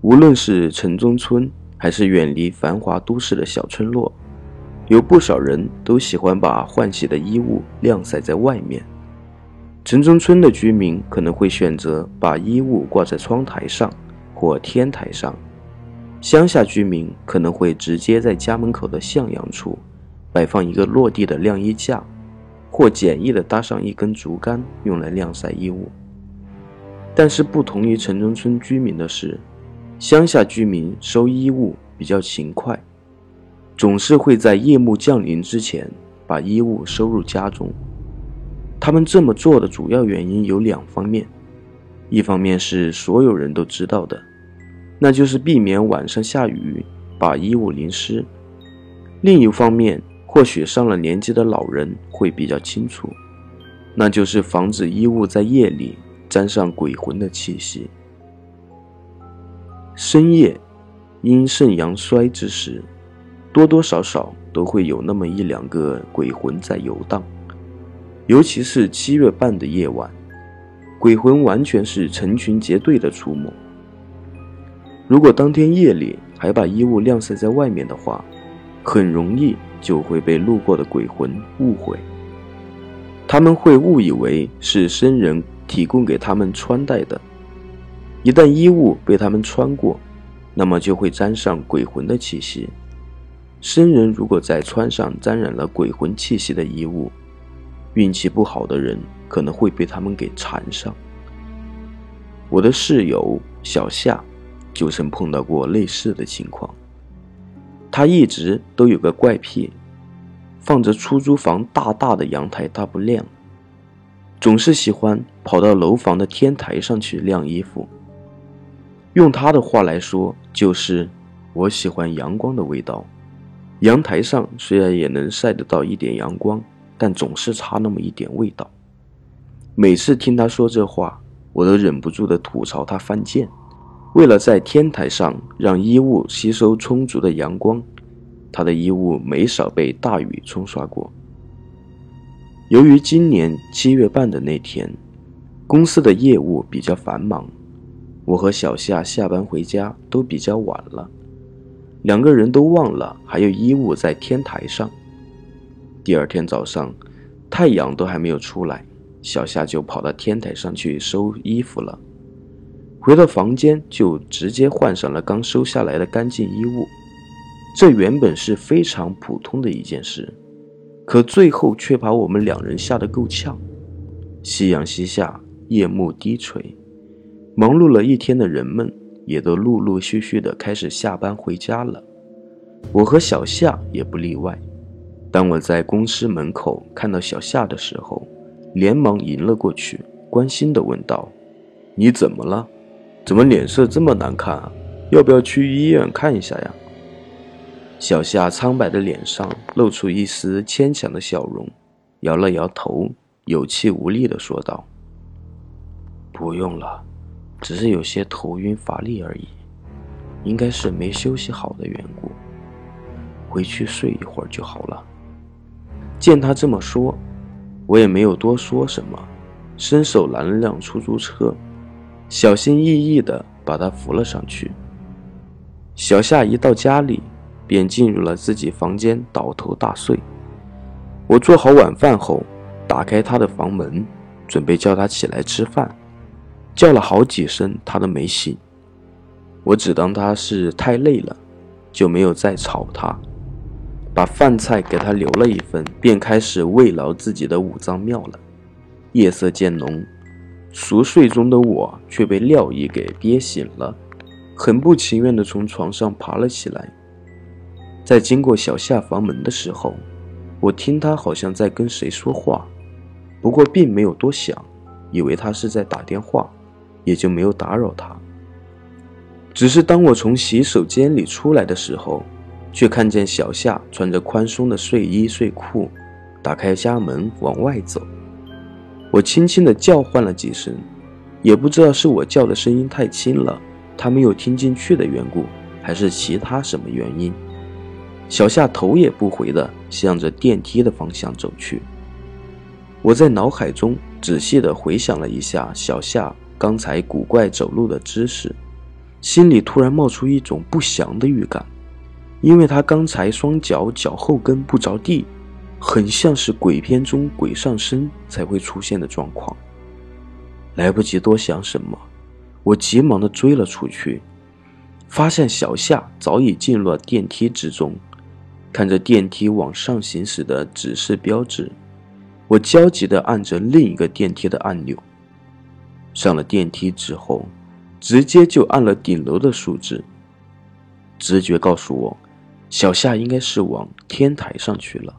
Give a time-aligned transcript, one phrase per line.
[0.00, 4.12] 无论是城中村，还是远离繁华都市的小村落，
[4.86, 8.80] 有不少人都喜欢把换洗的衣物晾晒在外面。
[9.84, 13.92] 城中村的居民可能会选择把衣物挂在窗台上
[14.34, 15.34] 或天台上，
[16.20, 19.76] 乡下居民可能会直接在家门口的向阳处
[20.32, 22.00] 摆放一个落地的晾衣架，
[22.70, 25.90] 或简易的搭上一根竹竿用来晾晒衣物。
[27.16, 29.40] 但是不同于城中村居民的是，
[29.98, 32.80] 乡下居民收衣物比较勤快，
[33.76, 35.90] 总是会在夜幕降临之前
[36.24, 37.68] 把衣物收入家中。
[38.78, 41.26] 他们这么做的主要原因有两方面：
[42.10, 44.16] 一方面是所有人都知道的，
[45.00, 46.84] 那就是避免晚上下雨
[47.18, 48.22] 把衣物淋湿；
[49.22, 53.10] 另一方面，或许上了年纪的老人会比较清楚，
[53.96, 57.90] 那就是防止衣物在夜里沾上鬼魂的气息。
[60.00, 60.56] 深夜，
[61.22, 62.80] 阴盛阳衰之时，
[63.52, 67.20] 多多少少都会有那么一两个鬼魂在游荡。
[68.28, 70.08] 尤其是七月半的夜晚，
[71.00, 73.52] 鬼魂完全是成群结队的出没。
[75.08, 78.24] 如果当天夜里还把衣物晾晒在外面的话，
[78.84, 81.98] 很容易就会被路过的鬼魂误会。
[83.26, 87.20] 他们会误以为是生人提供给他们穿戴的。
[88.22, 89.98] 一旦衣物被他们穿过，
[90.54, 92.68] 那么就会沾上鬼魂的气息。
[93.60, 97.10] 生人如果再穿上沾染了鬼魂气息的衣物，
[97.94, 100.94] 运气不好的人可能会被他们给缠上。
[102.48, 104.22] 我的室友小夏
[104.72, 106.72] 就曾碰到过类似的情况。
[107.90, 109.72] 他一直都有个怪癖，
[110.60, 113.24] 放着出租房大大的阳台他不晾，
[114.40, 117.88] 总是喜欢跑到楼房的天台上去晾衣服。
[119.14, 121.08] 用他的话来说，就是
[121.52, 123.04] 我喜欢阳光的味道。
[123.80, 126.62] 阳台上虽然也能晒得到一点阳光。
[127.00, 128.68] 但总是差那么一点味道。
[129.76, 131.16] 每次听他说这话，
[131.52, 133.48] 我都忍不住的吐槽他犯贱。
[134.16, 137.80] 为了在天台上让衣物吸收充足的阳光，
[138.50, 141.08] 他的衣物没少被大雨冲刷过。
[142.68, 144.92] 由于今年七月半的那天，
[145.68, 147.48] 公司的业务比较繁忙，
[148.28, 151.10] 我和小夏下班回家都比较晚了，
[152.02, 154.90] 两个人都忘了还有衣物在天台上。
[156.04, 156.94] 第二天早上，
[157.48, 158.84] 太阳都还没有出来，
[159.22, 161.98] 小夏就跑到天台上去收衣服了。
[163.00, 166.86] 回到房间，就直接换上了刚收下来的干净衣物。
[167.78, 170.30] 这原本是非常普通的一件事，
[171.06, 173.58] 可最后却把我们两人吓得够呛。
[174.42, 176.76] 夕阳西下，夜幕低垂，
[177.60, 178.88] 忙碌了一天的人们
[179.26, 182.00] 也都陆陆续续的开始下班回家了。
[182.92, 184.56] 我和小夏也不例外。
[185.32, 188.24] 当我在公司门口看到小夏的时候，
[188.76, 191.28] 连忙迎了过去，关心的问道
[191.98, 192.64] ：“你怎么了？
[193.26, 194.70] 怎么脸色这么难看啊？
[195.10, 196.74] 要不要去医院看一下呀？”
[197.98, 201.68] 小夏苍白的脸上露出一丝牵强的笑容，
[202.20, 203.08] 摇了摇头，
[203.46, 204.86] 有气无力地说道
[206.32, 207.02] ：“不用了，
[207.60, 209.48] 只是有些头晕乏力而已，
[210.44, 212.30] 应该是没休息好的缘故，
[213.48, 215.04] 回去睡一会儿就好了。”
[216.18, 217.16] 见他这么说，
[217.86, 219.18] 我也没有多说什么，
[219.76, 221.54] 伸手拦了辆出租车，
[222.28, 224.70] 小心翼翼地把他扶了上去。
[225.94, 227.22] 小夏一到家里，
[227.66, 230.18] 便进入了自己房间倒头大睡。
[231.26, 232.42] 我做好晚饭后，
[232.86, 234.04] 打开他的房门，
[234.46, 235.94] 准备叫他起来吃饭，
[236.78, 238.56] 叫了好几声，他都没醒。
[239.64, 241.36] 我只当他是太累了，
[241.90, 243.18] 就没有再吵他。
[244.14, 248.38] 把饭菜给他留了一份，便开始慰劳自己的五脏庙了。
[249.10, 250.06] 夜色渐浓，
[250.70, 253.92] 熟睡中的我却被廖姨给憋醒了，
[254.56, 256.88] 很不情愿地从床上爬了起来。
[258.04, 259.94] 在经过小夏房门的时候，
[260.60, 262.64] 我听他好像在跟谁说话，
[263.42, 264.56] 不过并没有多想，
[265.10, 266.48] 以为他是在打电话，
[267.04, 268.16] 也就没有打扰他。
[269.54, 272.22] 只是当我从洗手间里出来的时候，
[272.72, 275.90] 却看见小夏穿着宽松的睡衣睡裤，
[276.42, 278.00] 打开家门往外走。
[279.10, 280.74] 我轻轻地叫唤了几声，
[281.42, 283.60] 也不知道是我叫的声音太轻了，
[283.96, 285.44] 他没有听进去的缘故，
[285.82, 287.32] 还是其他什么原因。
[288.28, 291.80] 小夏头也不回地向着电梯的方向走去。
[293.00, 298.54] 我在脑海中仔细地回想了一下小夏刚才古怪走路的姿势，
[299.20, 301.64] 心里突然冒出一种不祥的预感，
[302.40, 305.24] 因为他刚才双脚脚后跟不着地，
[305.78, 309.56] 很像是鬼片中鬼上身才会出现的状况。
[310.74, 311.96] 来不及多想什么，
[312.62, 314.20] 我急忙的追了出去，
[315.08, 317.94] 发现小夏早已进入了电梯之中，
[318.72, 321.70] 看着电梯往上行驶的指示标志，
[322.46, 324.96] 我焦急的按着另一个电梯的按钮。
[326.18, 327.46] 上了电梯之后。
[328.00, 330.04] 直接就按了顶楼的数字。
[331.18, 332.16] 直觉告诉我，
[332.70, 335.12] 小夏应该是往天台上去了。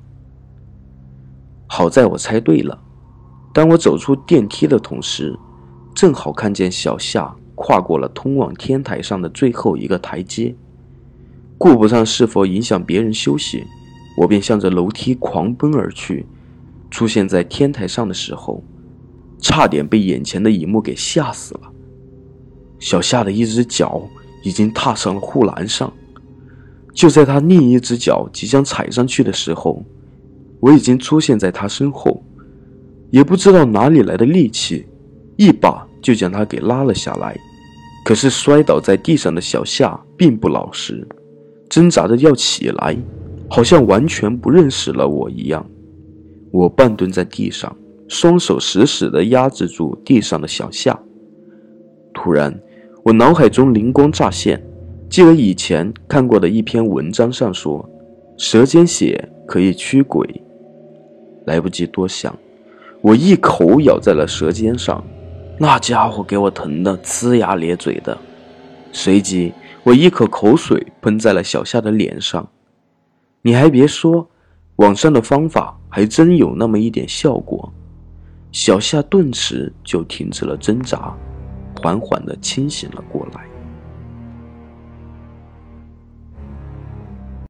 [1.67, 2.81] 好在我猜对了。
[3.53, 5.37] 当我走出电梯的同时，
[5.93, 10.55] 正好看见小夏跨过了通往天台上的最后一个台阶。
[11.57, 13.65] 顾不上是否影响别人休息，
[14.17, 16.25] 我便向着楼梯狂奔而去。
[16.89, 18.63] 出现在天台上的时候，
[19.41, 21.62] 差点被眼前的一幕给吓死了。
[22.80, 24.01] 小夏的一只脚
[24.44, 25.91] 已经踏上了护栏上，
[26.94, 29.83] 就在他另一只脚即将踩上去的时候，
[30.59, 32.24] 我已经出现在他身后，
[33.09, 34.86] 也不知道哪里来的力气，
[35.36, 37.38] 一把就将他给拉了下来。
[38.06, 41.06] 可是摔倒在地上的小夏并不老实，
[41.69, 42.97] 挣扎着要起来，
[43.50, 45.65] 好像完全不认识了我一样。
[46.51, 47.75] 我半蹲在地上，
[48.09, 51.00] 双手死死地压制住地上的小夏，
[52.13, 52.59] 突然。
[53.01, 54.61] 我脑海中灵光乍现，
[55.09, 57.89] 记得以前看过的一篇文章上说，
[58.38, 60.27] 舌尖血可以驱鬼。
[61.45, 62.38] 来不及多想，
[63.01, 65.01] 我一口咬在了舌尖上，
[65.57, 68.15] 那家伙给我疼得呲牙咧嘴的。
[68.91, 69.53] 随即，
[69.83, 72.47] 我一口口水喷在了小夏的脸上。
[73.41, 74.29] 你还别说，
[74.75, 77.71] 网上的方法还真有那么一点效果，
[78.51, 81.15] 小夏顿时就停止了挣扎。
[81.81, 83.58] 缓缓地清醒了过来。